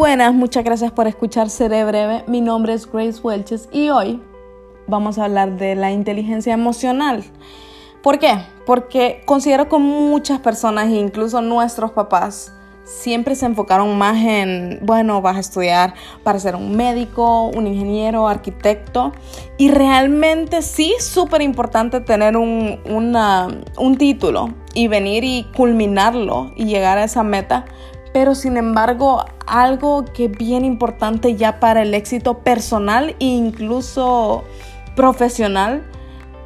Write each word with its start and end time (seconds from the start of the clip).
buenas, 0.00 0.32
muchas 0.32 0.64
gracias 0.64 0.92
por 0.92 1.06
escuchar 1.06 1.50
Seré 1.50 1.84
Breve. 1.84 2.24
Mi 2.26 2.40
nombre 2.40 2.72
es 2.72 2.90
Grace 2.90 3.20
Welches 3.22 3.68
y 3.70 3.90
hoy 3.90 4.18
vamos 4.86 5.18
a 5.18 5.26
hablar 5.26 5.58
de 5.58 5.74
la 5.74 5.90
inteligencia 5.90 6.54
emocional. 6.54 7.22
¿Por 8.02 8.18
qué? 8.18 8.46
Porque 8.64 9.20
considero 9.26 9.68
que 9.68 9.76
muchas 9.76 10.40
personas, 10.40 10.88
incluso 10.88 11.42
nuestros 11.42 11.90
papás, 11.90 12.50
siempre 12.82 13.34
se 13.34 13.44
enfocaron 13.44 13.98
más 13.98 14.16
en, 14.16 14.78
bueno, 14.80 15.20
vas 15.20 15.36
a 15.36 15.40
estudiar 15.40 15.92
para 16.24 16.38
ser 16.38 16.56
un 16.56 16.74
médico, 16.74 17.48
un 17.48 17.66
ingeniero, 17.66 18.26
arquitecto. 18.26 19.12
Y 19.58 19.70
realmente 19.70 20.62
sí, 20.62 20.94
súper 20.98 21.42
importante 21.42 22.00
tener 22.00 22.38
un, 22.38 22.80
un 22.86 23.96
título 23.98 24.48
y 24.72 24.88
venir 24.88 25.24
y 25.24 25.44
culminarlo 25.54 26.52
y 26.56 26.64
llegar 26.64 26.96
a 26.96 27.04
esa 27.04 27.22
meta. 27.22 27.66
Pero 28.12 28.34
sin 28.34 28.56
embargo, 28.56 29.24
algo 29.46 30.04
que 30.04 30.26
es 30.26 30.32
bien 30.32 30.64
importante 30.64 31.36
ya 31.36 31.60
para 31.60 31.82
el 31.82 31.94
éxito 31.94 32.38
personal 32.38 33.10
e 33.20 33.24
incluso 33.24 34.44
profesional 34.96 35.82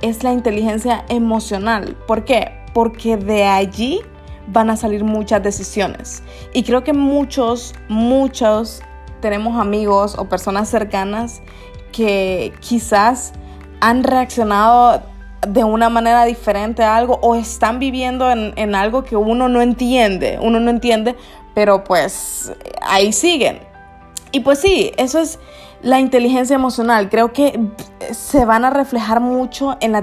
es 0.03 0.23
la 0.23 0.33
inteligencia 0.33 1.05
emocional. 1.09 1.97
¿Por 2.07 2.25
qué? 2.25 2.53
Porque 2.75 3.17
de 3.17 3.45
allí 3.45 4.01
van 4.49 4.69
a 4.69 4.77
salir 4.77 5.05
muchas 5.05 5.43
decisiones. 5.43 6.23
Y 6.53 6.65
creo 6.65 6.85
que 6.85 6.93
muchos, 6.93 7.75
muchos 7.89 8.83
tenemos 9.21 9.59
amigos 9.59 10.17
o 10.19 10.29
personas 10.29 10.69
cercanas 10.69 11.41
que 11.93 12.53
quizás 12.61 13.33
han 13.81 14.05
reaccionado 14.05 15.03
de 15.47 15.65
una 15.65 15.89
manera 15.89 16.25
diferente 16.25 16.83
a 16.83 16.97
algo 16.97 17.19
o 17.23 17.35
están 17.35 17.79
viviendo 17.79 18.31
en, 18.31 18.53
en, 18.57 18.75
algo 18.75 19.05
que 19.05 19.17
uno 19.17 19.49
no 19.49 19.63
entiende, 19.63 20.39
uno 20.41 20.61
no 20.61 20.71
entiende, 20.71 21.17
pero 21.55 21.85
pues 21.85 22.53
ahí 22.83 23.13
siguen. 23.13 23.61
Y 24.33 24.41
pues 24.41 24.59
sí, 24.59 24.93
eso 24.97 25.21
es 25.21 25.39
la 25.85 26.01
inteligencia 26.01 26.57
emocional. 26.57 27.11
Creo 27.11 27.33
que 27.33 27.61
se 28.11 28.45
van 28.47 28.65
a 28.65 28.71
reflejar 28.71 29.21
mucho 29.21 29.77
en 29.81 29.93
las 29.93 30.03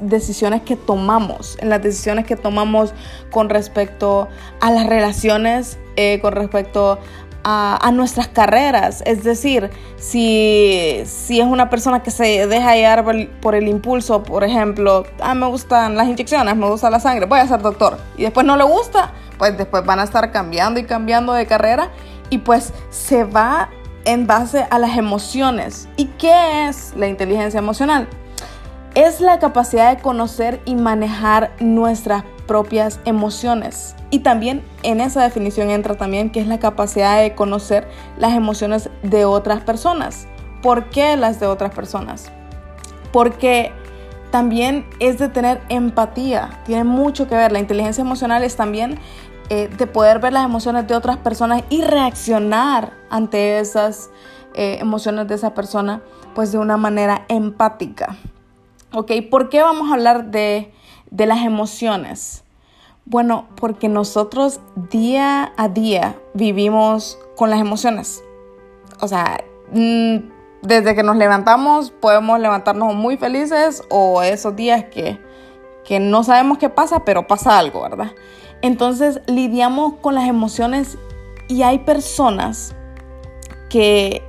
decisiones 0.00 0.62
que 0.62 0.74
tomamos, 0.74 1.58
en 1.60 1.68
las 1.68 1.82
decisiones 1.82 2.26
que 2.26 2.34
tomamos 2.34 2.94
con 3.30 3.50
respecto 3.50 4.28
a 4.60 4.70
las 4.70 4.86
relaciones, 4.86 5.78
eh, 5.96 6.18
con 6.20 6.32
respecto 6.32 6.98
a, 7.44 7.90
nuestras 7.92 8.28
carreras. 8.28 9.02
Es 9.06 9.24
decir, 9.24 9.70
si, 9.96 11.02
si, 11.04 11.40
es 11.40 11.46
una 11.46 11.70
persona 11.70 12.02
que 12.02 12.10
se 12.10 12.46
deja 12.46 12.74
llevar 12.74 13.04
por 13.40 13.54
el, 13.54 13.68
impulso, 13.68 14.22
por 14.22 14.44
ejemplo, 14.44 15.04
ah, 15.20 15.34
me 15.34 15.46
gustan 15.46 15.96
las 15.96 16.08
inyecciones, 16.08 16.56
me 16.56 16.68
gusta 16.68 16.90
la 16.90 17.00
sangre, 17.00 17.26
voy 17.26 17.40
a 17.40 17.46
ser 17.46 17.62
doctor. 17.62 17.98
Y 18.16 18.22
después 18.22 18.46
no 18.46 18.56
le 18.56 18.64
gusta, 18.64 19.12
pues 19.38 19.56
después 19.56 19.84
van 19.84 20.00
a 20.00 20.04
estar 20.04 20.30
cambiando 20.30 20.80
y 20.80 20.84
cambiando 20.84 21.32
de 21.32 21.46
carrera 21.46 21.90
y 22.30 22.38
pues 22.38 22.72
se 22.90 23.24
va 23.24 23.70
en 24.04 24.26
base 24.26 24.66
a 24.70 24.78
las 24.78 24.96
emociones. 24.96 25.88
¿Y 25.96 26.06
qué 26.06 26.68
es 26.68 26.94
la 26.96 27.06
inteligencia 27.08 27.58
emocional? 27.58 28.08
Es 28.94 29.20
la 29.20 29.38
capacidad 29.38 29.94
de 29.94 30.02
conocer 30.02 30.60
y 30.64 30.74
manejar 30.74 31.52
nuestras 31.60 32.24
propias 32.46 33.00
emociones. 33.04 33.94
Y 34.10 34.20
también 34.20 34.64
en 34.82 35.00
esa 35.00 35.22
definición 35.22 35.70
entra 35.70 35.96
también 35.96 36.30
que 36.30 36.40
es 36.40 36.46
la 36.46 36.58
capacidad 36.58 37.20
de 37.20 37.34
conocer 37.34 37.88
las 38.16 38.34
emociones 38.34 38.88
de 39.02 39.24
otras 39.24 39.62
personas. 39.62 40.26
¿Por 40.62 40.88
qué 40.90 41.16
las 41.16 41.40
de 41.40 41.46
otras 41.46 41.74
personas? 41.74 42.32
Porque 43.12 43.72
también 44.30 44.86
es 44.98 45.18
de 45.18 45.28
tener 45.28 45.60
empatía, 45.68 46.60
tiene 46.64 46.84
mucho 46.84 47.28
que 47.28 47.34
ver. 47.34 47.52
La 47.52 47.58
inteligencia 47.58 48.02
emocional 48.02 48.42
es 48.44 48.56
también 48.56 48.98
eh, 49.50 49.68
de 49.68 49.86
poder 49.86 50.18
ver 50.18 50.32
las 50.32 50.44
emociones 50.44 50.86
de 50.86 50.94
otras 50.94 51.16
personas 51.18 51.62
y 51.70 51.82
reaccionar 51.82 52.92
ante 53.10 53.58
esas 53.58 54.10
eh, 54.54 54.78
emociones 54.80 55.28
de 55.28 55.34
esa 55.34 55.54
persona, 55.54 56.02
pues 56.34 56.52
de 56.52 56.58
una 56.58 56.76
manera 56.76 57.24
empática. 57.28 58.16
¿Ok? 58.92 59.12
¿Por 59.30 59.48
qué 59.48 59.62
vamos 59.62 59.90
a 59.90 59.94
hablar 59.94 60.30
de, 60.30 60.72
de 61.10 61.26
las 61.26 61.44
emociones? 61.44 62.44
Bueno, 63.10 63.46
porque 63.56 63.88
nosotros 63.88 64.60
día 64.90 65.54
a 65.56 65.70
día 65.70 66.20
vivimos 66.34 67.18
con 67.36 67.48
las 67.48 67.58
emociones. 67.58 68.22
O 69.00 69.08
sea, 69.08 69.42
mm, 69.72 70.16
desde 70.60 70.94
que 70.94 71.02
nos 71.02 71.16
levantamos 71.16 71.90
podemos 71.90 72.38
levantarnos 72.38 72.94
muy 72.94 73.16
felices 73.16 73.82
o 73.88 74.22
esos 74.22 74.54
días 74.56 74.84
que, 74.92 75.18
que 75.86 76.00
no 76.00 76.22
sabemos 76.22 76.58
qué 76.58 76.68
pasa, 76.68 77.06
pero 77.06 77.26
pasa 77.26 77.58
algo, 77.58 77.80
¿verdad? 77.80 78.12
Entonces 78.60 79.22
lidiamos 79.26 79.94
con 80.02 80.14
las 80.14 80.28
emociones 80.28 80.98
y 81.48 81.62
hay 81.62 81.78
personas 81.78 82.74
que, 83.70 84.22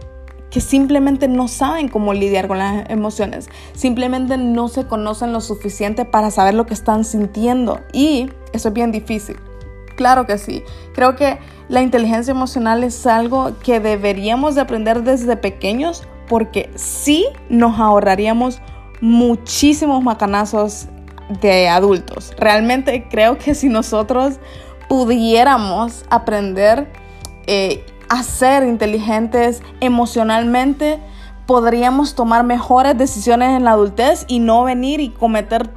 que 0.52 0.62
simplemente 0.62 1.28
no 1.28 1.48
saben 1.48 1.90
cómo 1.90 2.14
lidiar 2.14 2.48
con 2.48 2.58
las 2.58 2.90
emociones, 2.90 3.50
simplemente 3.74 4.38
no 4.38 4.68
se 4.68 4.86
conocen 4.86 5.34
lo 5.34 5.42
suficiente 5.42 6.06
para 6.06 6.32
saber 6.32 6.54
lo 6.54 6.66
que 6.66 6.74
están 6.74 7.06
sintiendo 7.06 7.82
y 7.94 8.30
eso 8.54 8.70
es 8.70 8.74
bien 8.74 8.92
difícil. 8.92 9.38
Claro 9.96 10.26
que 10.26 10.38
sí. 10.38 10.64
Creo 10.94 11.16
que 11.16 11.40
la 11.68 11.82
inteligencia 11.82 12.32
emocional 12.32 12.84
es 12.84 13.06
algo 13.06 13.60
que 13.62 13.80
deberíamos 13.80 14.56
de 14.56 14.62
aprender 14.62 15.04
desde 15.04 15.36
pequeños 15.36 16.04
porque 16.28 16.70
sí 16.76 17.26
nos 17.50 17.80
ahorraríamos 17.80 18.62
muchísimos 19.02 20.02
macanazos 20.02 20.88
de 21.42 21.68
adultos. 21.68 22.34
Realmente 22.38 23.08
creo 23.10 23.38
que 23.38 23.54
si 23.54 23.68
nosotros 23.68 24.40
pudiéramos 24.88 26.06
aprender 26.10 26.88
eh, 27.46 27.86
a 28.10 28.24
ser 28.24 28.64
inteligentes 28.64 29.62
emocionalmente, 29.80 31.00
podríamos 31.46 32.16
tomar 32.16 32.44
mejores 32.44 32.98
decisiones 32.98 33.56
en 33.56 33.64
la 33.64 33.72
adultez 33.72 34.26
y 34.28 34.40
no 34.40 34.64
venir 34.64 35.00
y 35.00 35.10
cometer, 35.10 35.70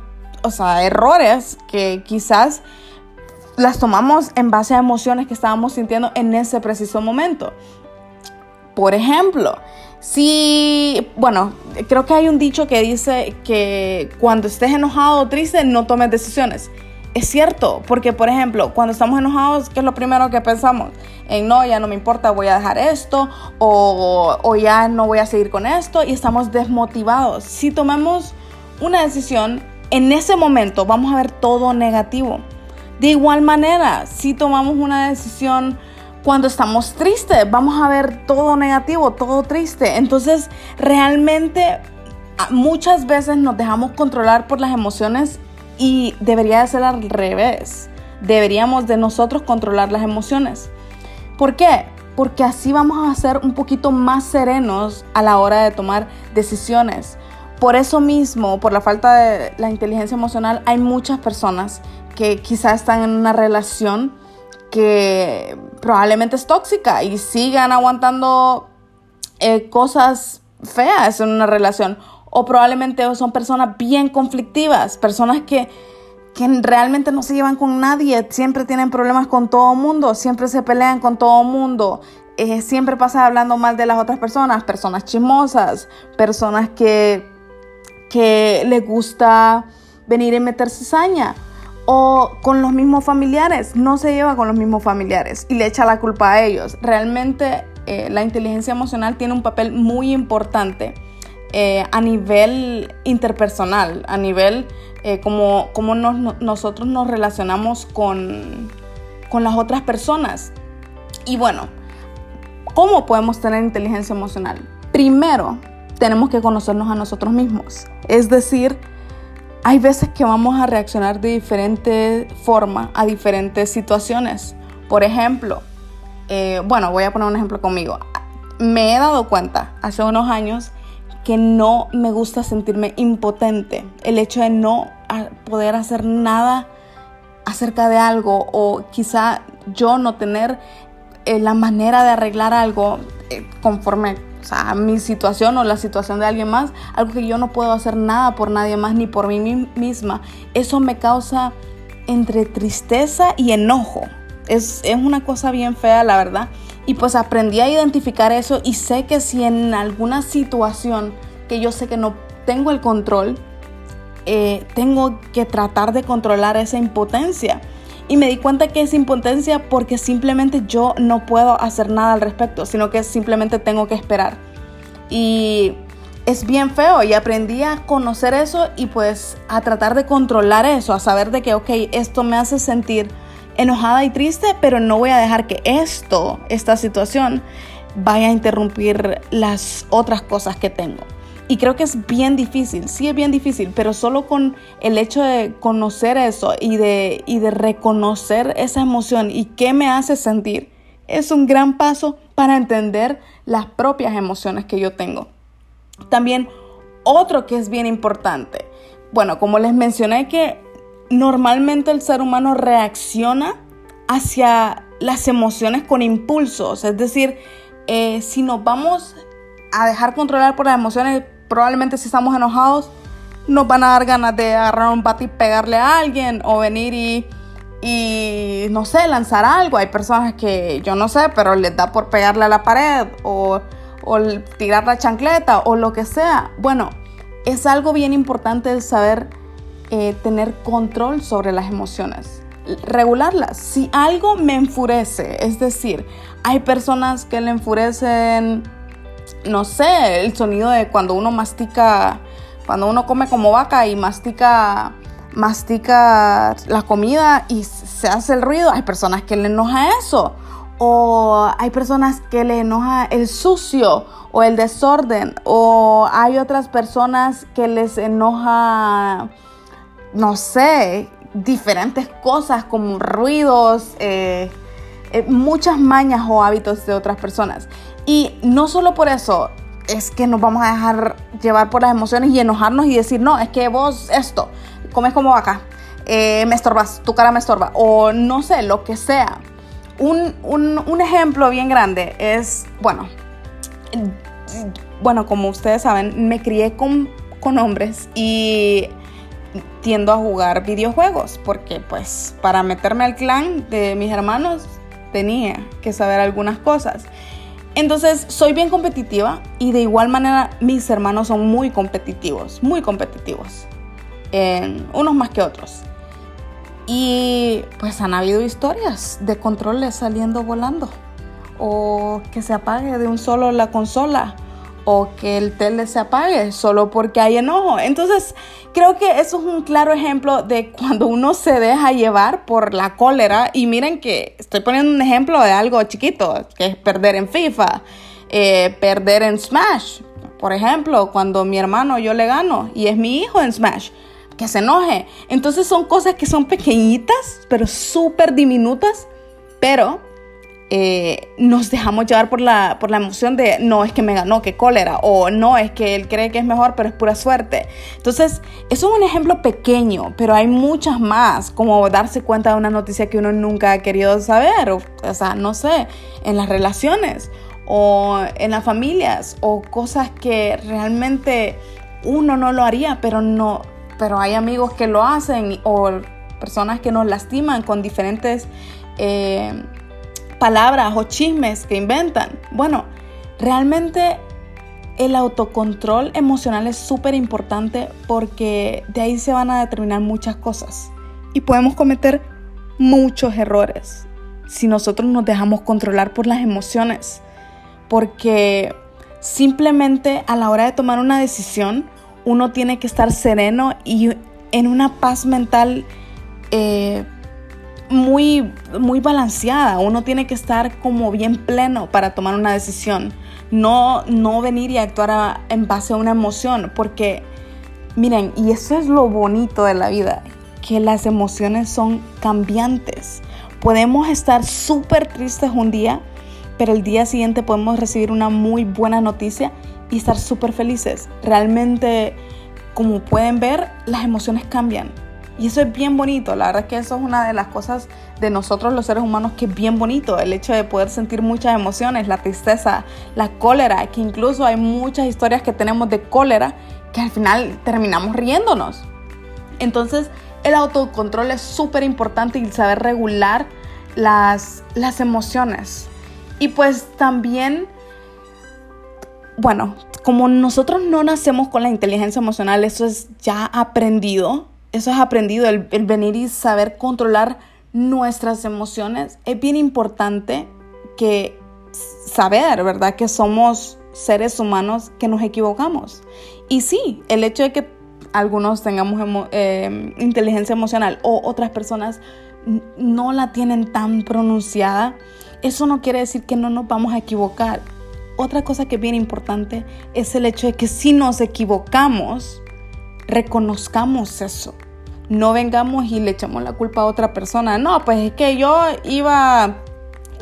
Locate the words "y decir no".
282.87-283.39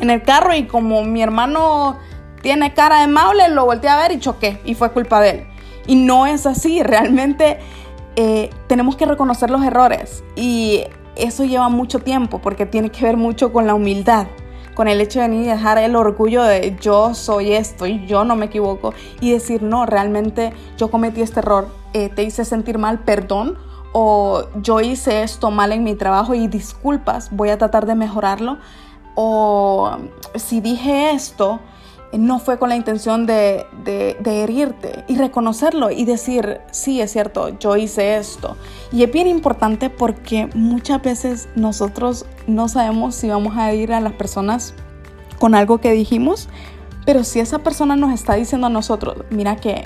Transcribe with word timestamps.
en 0.01 0.11
el 0.11 0.21
carro 0.25 0.53
y 0.53 0.65
como 0.67 1.05
mi 1.05 1.23
hermano 1.23 1.97
tiene 2.43 2.75
cara 2.75 3.01
de 3.01 3.07
maule, 3.07 3.51
lo 3.51 3.67
volteé 3.67 3.89
a 3.89 3.97
ver 3.97 4.11
y 4.11 4.19
choqué 4.19 4.61
y 4.65 4.75
fue 4.75 4.91
culpa 4.91 5.21
de 5.21 5.31
él. 5.31 5.47
Y 5.87 5.95
no 5.95 6.27
es 6.27 6.45
así, 6.45 6.83
realmente 6.83 7.61
eh, 8.17 8.51
tenemos 8.67 8.97
que 8.97 9.07
reconocer 9.07 9.49
los 9.49 9.63
errores 9.63 10.25
y 10.35 10.83
eso 11.15 11.45
lleva 11.45 11.69
mucho 11.69 12.01
tiempo 12.01 12.41
porque 12.41 12.67
tiene 12.67 12.91
que 12.91 13.05
ver 13.05 13.17
mucho 13.17 13.53
con 13.53 13.69
la 13.69 13.75
humildad, 13.75 14.27
con 14.75 14.89
el 14.89 15.01
hecho 15.01 15.21
de 15.21 15.33
y 15.33 15.45
dejar 15.45 15.79
el 15.79 15.95
orgullo 15.95 16.43
de 16.43 16.77
yo 16.81 17.15
soy 17.15 17.53
esto 17.53 17.87
y 17.87 18.05
yo 18.07 18.25
no 18.25 18.35
me 18.35 18.47
equivoco 18.47 18.93
y 19.21 19.31
decir 19.31 19.63
no, 19.63 19.87
realmente 19.87 20.53
yo 20.77 20.91
cometí 20.91 21.23
este 21.23 21.39
error, 21.39 21.69
eh, 21.93 22.09
te 22.09 22.25
hice 22.25 22.45
sentir 22.45 22.79
mal, 22.79 22.99
perdón, 23.05 23.57
o 23.93 24.45
yo 24.63 24.81
hice 24.81 25.23
esto 25.23 25.51
mal 25.51 25.73
en 25.73 25.85
mi 25.85 25.95
trabajo 25.95 26.35
y 26.35 26.49
disculpas, 26.49 27.29
voy 27.31 27.51
a 27.51 27.59
tratar 27.59 27.87
de 27.87 27.95
mejorarlo, 27.95 28.59
o 29.15 29.97
si 30.37 30.61
dije 30.61 31.11
esto, 31.11 31.61
no 32.13 32.39
fue 32.41 32.59
con 32.59 32.69
la 32.69 32.77
intención 32.77 33.27
de, 33.27 33.67
de, 33.85 34.43
herirte 34.43 35.05
y 35.07 35.17
reconocerlo 35.17 35.91
y 35.91 36.05
decir, 36.05 36.61
sí, 36.73 37.01
es 37.01 37.13
cierto, 37.13 37.57
yo 37.59 37.77
hice 37.77 38.17
esto. 38.17 38.57
Y 38.91 39.05
es 39.05 39.13
bien 39.13 39.29
importante 39.29 39.91
porque 39.91 40.49
muchas 40.55 41.01
veces 41.03 41.49
nosotros 41.55 42.27
no 42.47 42.69
sabemos 42.69 43.15
si 43.15 43.29
vamos 43.29 43.57
a 43.57 43.71
herir 43.71 43.93
a 43.93 44.01
las 44.01 44.15
personas 44.15 44.75
con 45.39 45.55
algo 45.55 45.79
que 45.79 45.93
dijimos, 45.93 46.49
pero 47.07 47.23
si 47.25 47.41
esa 47.41 47.61
persona 47.61 47.97
nos 47.97 48.13
está 48.13 48.35
diciendo 48.35 48.67
a 48.67 48.71
nosotros, 48.71 49.25
mira 49.31 49.57
que 49.57 49.85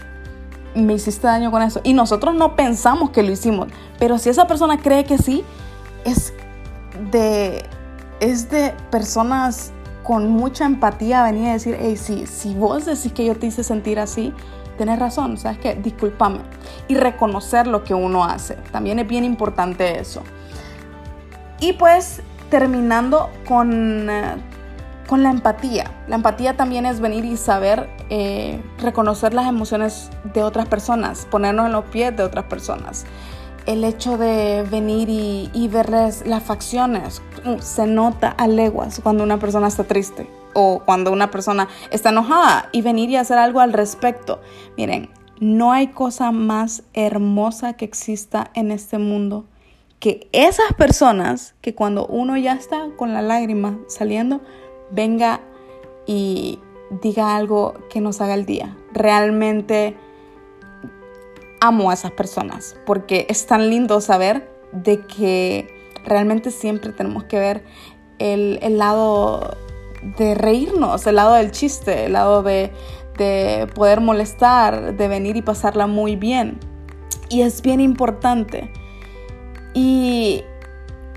me 0.75 0.95
hiciste 0.95 1.26
daño 1.26 1.50
con 1.50 1.62
eso. 1.62 1.81
Y 1.85 1.93
nosotros 1.95 2.35
no 2.35 2.57
pensamos 2.57 3.11
que 3.11 3.23
lo 3.23 3.33
hicimos. 3.33 3.69
Pero 3.99 4.19
si 4.19 4.28
esa 4.28 4.47
persona 4.47 4.78
cree 4.78 5.04
que 5.04 5.19
sí, 5.19 5.45
es 6.04 6.33
de, 7.11 7.64
es 8.21 8.50
de 8.50 8.75
personas 8.90 9.73
con 10.02 10.31
mucha 10.31 10.66
empatía 10.66 11.23
venir 11.25 11.49
a 11.49 11.52
decir, 11.54 11.76
hey, 11.81 11.97
sí, 11.97 12.26
si 12.26 12.54
vos 12.54 12.85
decís 12.85 13.12
que 13.12 13.25
yo 13.25 13.37
te 13.37 13.47
hice 13.47 13.64
sentir 13.64 13.99
así, 13.99 14.33
tenés 14.76 14.99
razón, 14.99 15.38
¿sabes 15.38 15.59
qué? 15.59 15.75
Discúlpame. 15.75 16.40
Y 16.88 16.95
reconocer 16.95 17.66
lo 17.66 17.85
que 17.85 17.95
uno 17.95 18.25
hace. 18.25 18.54
También 18.71 18.99
es 18.99 19.09
bien 19.09 19.25
importante 19.25 19.99
eso. 19.99 20.23
Y 21.61 21.73
pues 21.75 22.21
terminando 22.50 23.31
con 23.49 24.11
eh, 24.11 24.35
la 25.18 25.30
empatía. 25.30 25.90
La 26.09 26.16
empatía 26.16 26.56
también 26.56 26.87
es 26.87 27.00
venir 27.00 27.25
y 27.25 27.37
saber 27.37 27.88
eh, 28.11 28.62
reconocer 28.78 29.35
las 29.35 29.47
emociones 29.47 30.11
de 30.33 30.42
otras 30.42 30.66
personas, 30.68 31.26
ponernos 31.30 31.66
en 31.66 31.73
los 31.73 31.85
pies 31.87 32.16
de 32.16 32.23
otras 32.23 32.44
personas. 32.47 33.04
El 33.66 33.83
hecho 33.85 34.18
de 34.18 34.62
venir 34.71 35.09
y, 35.09 35.50
y 35.54 35.68
las 35.68 36.42
facciones, 36.42 37.23
uh, 37.47 37.59
se 37.61 37.87
nota 37.87 38.28
a 38.28 38.47
leguas 38.47 39.00
cuando 39.02 39.25
una 39.25 39.38
persona 39.38 39.68
está 39.68 39.85
triste 39.85 40.28
o 40.52 40.83
cuando 40.85 41.11
una 41.12 41.30
persona 41.30 41.68
está 41.90 42.11
enojada 42.11 42.68
y 42.73 42.83
venir 42.83 43.09
y 43.11 43.16
hacer 43.16 43.38
algo 43.38 43.61
al 43.61 43.73
respecto. 43.73 44.40
Miren, 44.76 45.11
no 45.40 45.73
hay 45.73 45.88
cosa 45.88 46.30
más 46.30 46.83
hermosa 46.92 47.73
que 47.73 47.85
exista 47.85 48.50
en 48.54 48.71
este 48.71 48.99
mundo 48.99 49.47
que 50.04 50.28
esas 50.33 50.75
personas 50.75 51.54
que 51.62 51.75
cuando 51.75 52.06
uno 52.06 52.37
ya 52.37 52.52
está 52.52 52.90
con 52.99 53.14
la 53.14 53.23
lágrima 53.23 53.78
saliendo, 53.88 54.42
venga 54.91 55.41
y 56.07 56.59
diga 57.03 57.37
algo 57.37 57.75
que 57.91 58.00
nos 58.00 58.21
haga 58.21 58.35
el 58.35 58.47
día. 58.47 58.76
Realmente 58.93 59.97
amo 61.61 61.91
a 61.91 61.95
esas 61.95 62.12
personas 62.12 62.76
porque 62.85 63.26
es 63.29 63.47
tan 63.47 63.71
lindo 63.71 64.00
saber 64.00 64.50
de 64.73 65.00
que 65.07 65.69
realmente 66.05 66.50
siempre 66.50 66.93
tenemos 66.93 67.25
que 67.25 67.38
ver 67.38 67.64
el, 68.19 68.79
lado 68.79 69.57
de 70.19 70.35
reírnos, 70.35 71.07
el 71.07 71.17
lado 71.17 71.35
del 71.35 71.50
chiste, 71.50 72.07
el 72.07 72.12
lado 72.12 72.43
de, 72.43 72.73
poder 73.75 74.00
molestar, 74.00 74.97
de 74.97 75.09
venir 75.09 75.37
y 75.37 75.43
pasarla 75.43 75.87
muy 75.87 76.17
bien. 76.17 76.59
Y 77.29 77.43
es 77.43 77.62
bien 77.62 77.81
importante. 77.81 78.71
Y, 79.73 80.43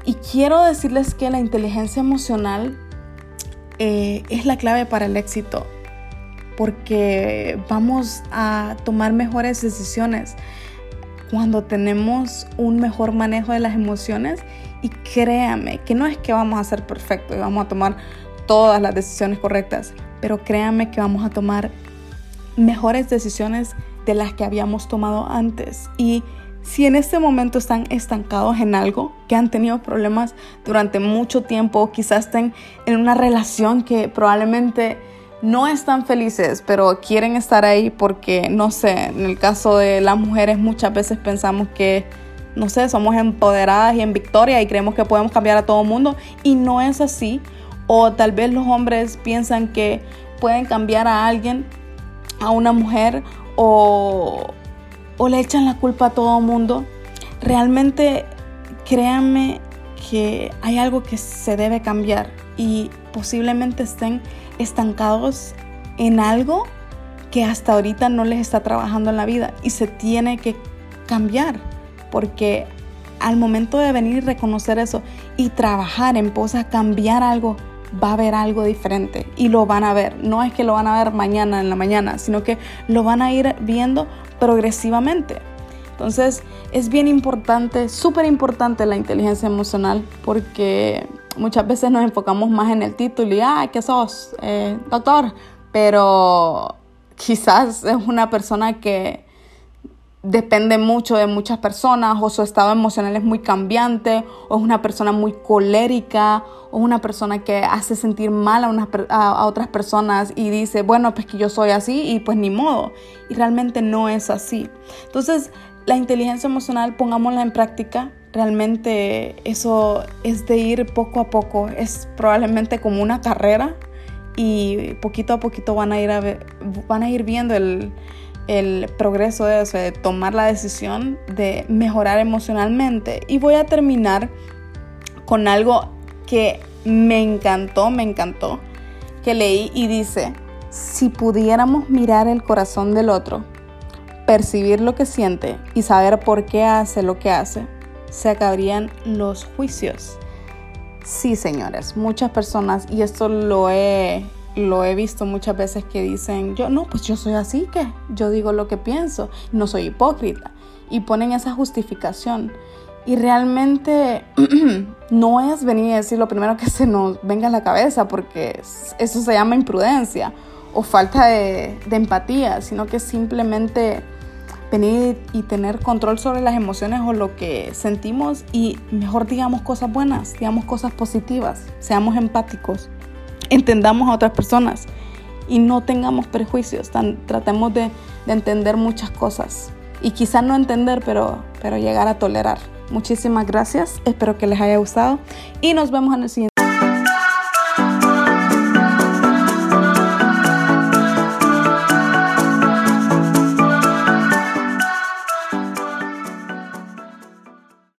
y 0.06 0.14
quiero 0.16 0.64
decirles 0.64 1.14
que 1.14 1.30
la 1.30 1.40
inteligencia 1.40 2.00
emocional 2.00 2.78
eh, 3.80 4.24
es 4.30 4.46
la 4.46 4.58
clave 4.58 4.86
para 4.86 5.06
el 5.06 5.18
éxito, 5.18 5.68
porque 6.56 7.60
vamos 7.70 8.24
a 8.32 8.76
tomar 8.84 9.14
mejores 9.14 9.62
decisiones 9.62 10.36
cuando 11.30 11.64
tenemos 11.64 12.48
un 12.58 12.78
mejor 12.78 13.12
manejo 13.12 13.52
de 13.52 13.60
las 13.60 13.76
emociones. 13.76 14.42
Y 14.82 14.90
créame 14.90 15.80
que 15.80 15.96
no 15.96 16.06
es 16.06 16.18
que 16.18 16.34
vamos 16.34 16.60
a 16.60 16.64
ser 16.64 16.86
perfectos 16.86 17.36
y 17.36 17.40
vamos 17.40 17.66
a 17.66 17.68
tomar 17.68 17.98
todas 18.46 18.82
las 18.82 18.94
decisiones 18.94 19.40
correctas, 19.40 19.94
pero 20.22 20.44
créame 20.44 20.92
que 20.92 21.02
vamos 21.02 21.26
a 21.26 21.30
tomar 21.30 21.72
mejores 22.56 23.10
decisiones 23.10 23.76
de 24.06 24.14
las 24.14 24.34
que 24.34 24.44
habíamos 24.44 24.88
tomado 24.88 25.30
antes. 25.30 25.90
Y 25.98 26.24
si 26.68 26.86
en 26.86 26.98
este 26.98 27.18
momento 27.18 27.58
están 27.58 27.86
estancados 27.90 28.60
en 28.60 28.76
algo, 28.76 29.14
que 29.30 29.36
han 29.36 29.50
tenido 29.50 29.82
problemas 29.82 30.36
durante 30.66 31.00
mucho 31.00 31.44
tiempo, 31.44 31.92
quizás 31.92 32.26
estén 32.26 32.54
en 32.86 32.98
una 32.98 33.16
relación 33.16 33.84
que 33.84 34.10
probablemente 34.10 34.98
no 35.42 35.68
están 35.68 36.06
felices, 36.06 36.62
pero 36.68 37.00
quieren 37.00 37.38
estar 37.38 37.64
ahí 37.64 37.90
porque, 37.90 38.50
no 38.50 38.70
sé, 38.72 39.06
en 39.06 39.26
el 39.26 39.40
caso 39.40 39.78
de 39.78 40.02
las 40.02 40.18
mujeres 40.18 40.58
muchas 40.58 40.94
veces 40.94 41.18
pensamos 41.18 41.70
que, 41.70 42.06
no 42.56 42.68
sé, 42.68 42.90
somos 42.90 43.16
empoderadas 43.16 43.96
y 43.96 44.02
en 44.02 44.12
victoria 44.12 44.62
y 44.62 44.68
creemos 44.68 44.94
que 44.94 45.06
podemos 45.06 45.32
cambiar 45.32 45.58
a 45.58 45.66
todo 45.66 45.84
el 45.84 45.88
mundo 45.88 46.18
y 46.44 46.56
no 46.56 46.82
es 46.82 47.00
así. 47.00 47.40
O 47.88 48.12
tal 48.12 48.34
vez 48.34 48.52
los 48.52 48.68
hombres 48.68 49.18
piensan 49.24 49.70
que 49.70 50.02
pueden 50.42 50.66
cambiar 50.66 51.08
a 51.08 51.28
alguien, 51.28 51.66
a 52.42 52.50
una 52.50 52.74
mujer 52.74 53.24
o, 53.56 54.54
o 55.18 55.30
le 55.30 55.40
echan 55.40 55.66
la 55.66 55.78
culpa 55.78 56.08
a 56.08 56.10
todo 56.12 56.40
mundo, 56.42 56.86
realmente 57.42 58.26
créanme 58.88 59.62
que 60.10 60.52
hay 60.62 60.78
algo 60.78 61.04
que 61.04 61.18
se 61.18 61.58
debe 61.58 61.82
cambiar 61.82 62.30
y 62.56 62.90
posiblemente 63.12 63.84
estén 63.84 64.22
estancados 64.58 65.54
en 65.98 66.20
algo 66.20 66.66
que 67.32 67.44
hasta 67.44 67.74
ahorita 67.74 68.10
no 68.10 68.24
les 68.24 68.40
está 68.40 68.62
trabajando 68.62 69.10
en 69.10 69.18
la 69.18 69.26
vida 69.26 69.54
y 69.64 69.72
se 69.72 69.88
tiene 69.88 70.38
que 70.38 70.56
cambiar 71.08 71.60
porque 72.12 72.66
al 73.20 73.36
momento 73.36 73.78
de 73.78 73.92
venir 73.92 74.18
y 74.18 74.20
reconocer 74.22 74.80
eso 74.80 75.02
y 75.36 75.50
trabajar 75.50 76.18
en 76.18 76.32
pos 76.32 76.54
cambiar 76.70 77.24
algo, 77.24 77.58
va 78.02 78.10
a 78.10 78.14
haber 78.14 78.36
algo 78.36 78.64
diferente 78.64 79.28
y 79.36 79.50
lo 79.50 79.66
van 79.66 79.84
a 79.84 79.94
ver. 79.94 80.18
No 80.24 80.44
es 80.44 80.54
que 80.54 80.64
lo 80.64 80.74
van 80.74 80.88
a 80.88 81.04
ver 81.04 81.14
mañana 81.14 81.60
en 81.62 81.70
la 81.70 81.76
mañana, 81.76 82.18
sino 82.18 82.44
que 82.44 82.58
lo 82.88 83.04
van 83.04 83.22
a 83.22 83.32
ir 83.32 83.56
viendo 83.62 84.08
progresivamente. 84.40 85.42
Entonces 85.92 86.44
es 86.72 86.90
bien 86.90 87.08
importante, 87.08 87.90
súper 87.90 88.26
importante 88.26 88.86
la 88.86 88.96
inteligencia 88.96 89.48
emocional 89.48 90.06
porque 90.24 91.08
muchas 91.38 91.68
veces 91.68 91.90
nos 91.92 92.04
enfocamos 92.04 92.50
más 92.50 92.72
en 92.72 92.84
el 92.84 92.96
título 92.96 93.34
y, 93.34 93.42
ah, 93.42 93.70
¿qué 93.72 93.82
sos? 93.82 94.36
Eh, 94.42 94.78
doctor. 94.90 95.34
Pero 95.72 96.76
quizás 97.16 97.84
es 97.84 97.96
una 98.08 98.30
persona 98.30 98.80
que 98.80 99.27
depende 100.30 100.78
mucho 100.78 101.16
de 101.16 101.26
muchas 101.26 101.60
personas 101.60 102.18
o 102.22 102.30
su 102.30 102.42
estado 102.42 102.74
emocional 102.74 103.16
es 103.16 103.24
muy 103.24 103.40
cambiante 103.40 104.26
o 104.50 104.58
es 104.58 104.62
una 104.62 104.82
persona 104.82 105.14
muy 105.14 105.32
colérica 105.32 106.44
o 106.70 106.78
una 106.80 107.00
persona 107.00 107.46
que 107.46 107.60
hace 107.60 107.96
sentir 107.96 108.30
mal 108.30 108.66
a, 108.66 108.88
a, 109.10 109.46
otras 109.46 109.68
personas 109.68 110.34
y 110.36 110.50
dice, 110.50 110.82
bueno, 110.82 111.14
pues 111.14 111.28
que 111.28 111.38
yo 111.38 111.48
soy 111.48 111.70
así 111.70 112.12
y 112.12 112.20
pues 112.20 112.38
ni 112.38 112.50
modo. 112.50 112.92
Y 113.30 113.36
realmente 113.36 113.82
no 113.82 114.10
es 114.10 114.30
así. 114.30 114.70
Entonces, 115.06 115.52
la 115.86 115.96
inteligencia 115.96 116.48
emocional, 116.48 116.98
pongámosla 116.98 117.42
en 117.42 117.52
práctica. 117.52 118.12
Realmente 118.34 119.36
eso 119.50 120.04
es 120.24 120.46
de 120.46 120.58
ir 120.58 120.86
poco 120.88 121.22
a 121.22 121.30
poco. 121.30 121.70
Es 121.70 122.10
probablemente 122.18 122.80
como 122.80 123.02
una 123.02 123.22
carrera 123.22 123.76
y 124.36 124.94
poquito 124.96 125.34
a 125.34 125.40
poquito 125.40 125.74
van 125.74 125.94
a 125.94 126.02
ir, 126.02 126.12
a 126.12 126.22
van 126.88 127.04
a 127.04 127.10
ir 127.10 127.24
viendo 127.24 127.56
el, 127.56 127.94
el 128.48 128.90
progreso 128.98 129.46
de 129.46 129.92
tomar 129.92 130.34
la 130.34 130.46
decisión 130.46 131.18
de 131.34 131.66
mejorar 131.68 132.20
emocionalmente. 132.20 133.22
Y 133.28 133.40
voy 133.40 133.56
a 133.56 133.66
terminar 133.66 134.30
con 135.26 135.48
algo 135.48 135.90
que 136.26 136.60
me 136.86 137.22
encantó, 137.22 137.90
me 137.90 138.04
encantó, 138.04 138.60
que 139.24 139.34
leí 139.34 139.72
y 139.74 139.88
dice, 139.88 140.34
si 140.70 141.10
pudiéramos 141.10 141.90
mirar 141.90 142.28
el 142.28 142.44
corazón 142.44 142.94
del 142.94 143.10
otro, 143.10 143.44
percibir 144.26 144.82
lo 144.82 144.96
que 144.96 145.06
siente 145.06 145.58
y 145.74 145.82
saber 145.82 146.20
por 146.20 146.46
qué 146.46 146.64
hace 146.64 147.04
lo 147.04 147.20
que 147.20 147.32
hace, 147.32 147.66
se 148.10 148.30
acabarían 148.30 148.92
los 149.06 149.46
juicios. 149.58 150.18
Sí, 151.04 151.36
señores, 151.36 151.96
muchas 151.96 152.32
personas, 152.32 152.86
y 152.90 153.02
esto 153.02 153.30
lo 153.30 153.70
he 153.70 154.26
lo 154.58 154.84
he 154.84 154.96
visto 154.96 155.26
muchas 155.26 155.56
veces 155.56 155.86
que 155.86 156.02
dicen, 156.02 156.56
yo 156.56 156.70
no, 156.70 156.86
pues 156.86 157.04
yo 157.04 157.16
soy 157.16 157.34
así 157.34 157.68
que 157.72 157.92
yo 158.10 158.30
digo 158.30 158.52
lo 158.52 158.68
que 158.68 158.78
pienso, 158.78 159.30
no 159.52 159.68
soy 159.68 159.88
hipócrita. 159.88 160.52
Y 160.90 161.02
ponen 161.02 161.34
esa 161.34 161.52
justificación. 161.52 162.52
Y 163.06 163.16
realmente 163.16 164.24
no 165.12 165.54
es 165.54 165.64
venir 165.64 165.86
y 165.86 165.94
decir 165.94 166.18
lo 166.18 166.28
primero 166.28 166.58
que 166.58 166.70
se 166.70 166.88
nos 166.88 167.20
venga 167.24 167.48
a 167.48 167.52
la 167.52 167.64
cabeza, 167.64 168.08
porque 168.08 168.62
eso 169.00 169.22
se 169.22 169.34
llama 169.34 169.56
imprudencia 169.56 170.34
o 170.74 170.84
falta 170.84 171.28
de, 171.28 171.80
de 171.86 171.96
empatía, 171.96 172.62
sino 172.62 172.86
que 172.86 173.00
simplemente 173.00 174.04
venir 174.72 175.18
y 175.34 175.44
tener 175.44 175.80
control 175.80 176.20
sobre 176.20 176.42
las 176.42 176.56
emociones 176.56 177.02
o 177.06 177.14
lo 177.14 177.36
que 177.36 177.74
sentimos 177.74 178.44
y 178.52 178.78
mejor 178.92 179.26
digamos 179.26 179.62
cosas 179.62 179.92
buenas, 179.92 180.34
digamos 180.34 180.66
cosas 180.66 180.92
positivas, 180.92 181.62
seamos 181.80 182.18
empáticos 182.18 182.90
entendamos 183.50 184.10
a 184.10 184.14
otras 184.14 184.32
personas 184.32 184.86
y 185.48 185.60
no 185.60 185.82
tengamos 185.82 186.28
prejuicios, 186.28 186.92
tratemos 187.26 187.74
de, 187.74 187.92
entender 188.28 188.76
muchas 188.76 189.10
cosas 189.10 189.72
y 190.02 190.12
quizás 190.12 190.44
no 190.44 190.54
entender, 190.54 191.02
pero, 191.06 191.44
pero 191.62 191.78
llegar 191.78 192.10
a 192.10 192.20
tolerar. 192.20 192.58
Muchísimas 192.92 193.48
gracias, 193.48 194.02
espero 194.04 194.38
que 194.38 194.48
les 194.48 194.60
haya 194.60 194.76
gustado 194.78 195.20
y 195.62 195.74
nos 195.74 195.92
vemos 195.92 196.14
en 196.16 196.24
el 196.24 196.30
siguiente. 196.30 196.57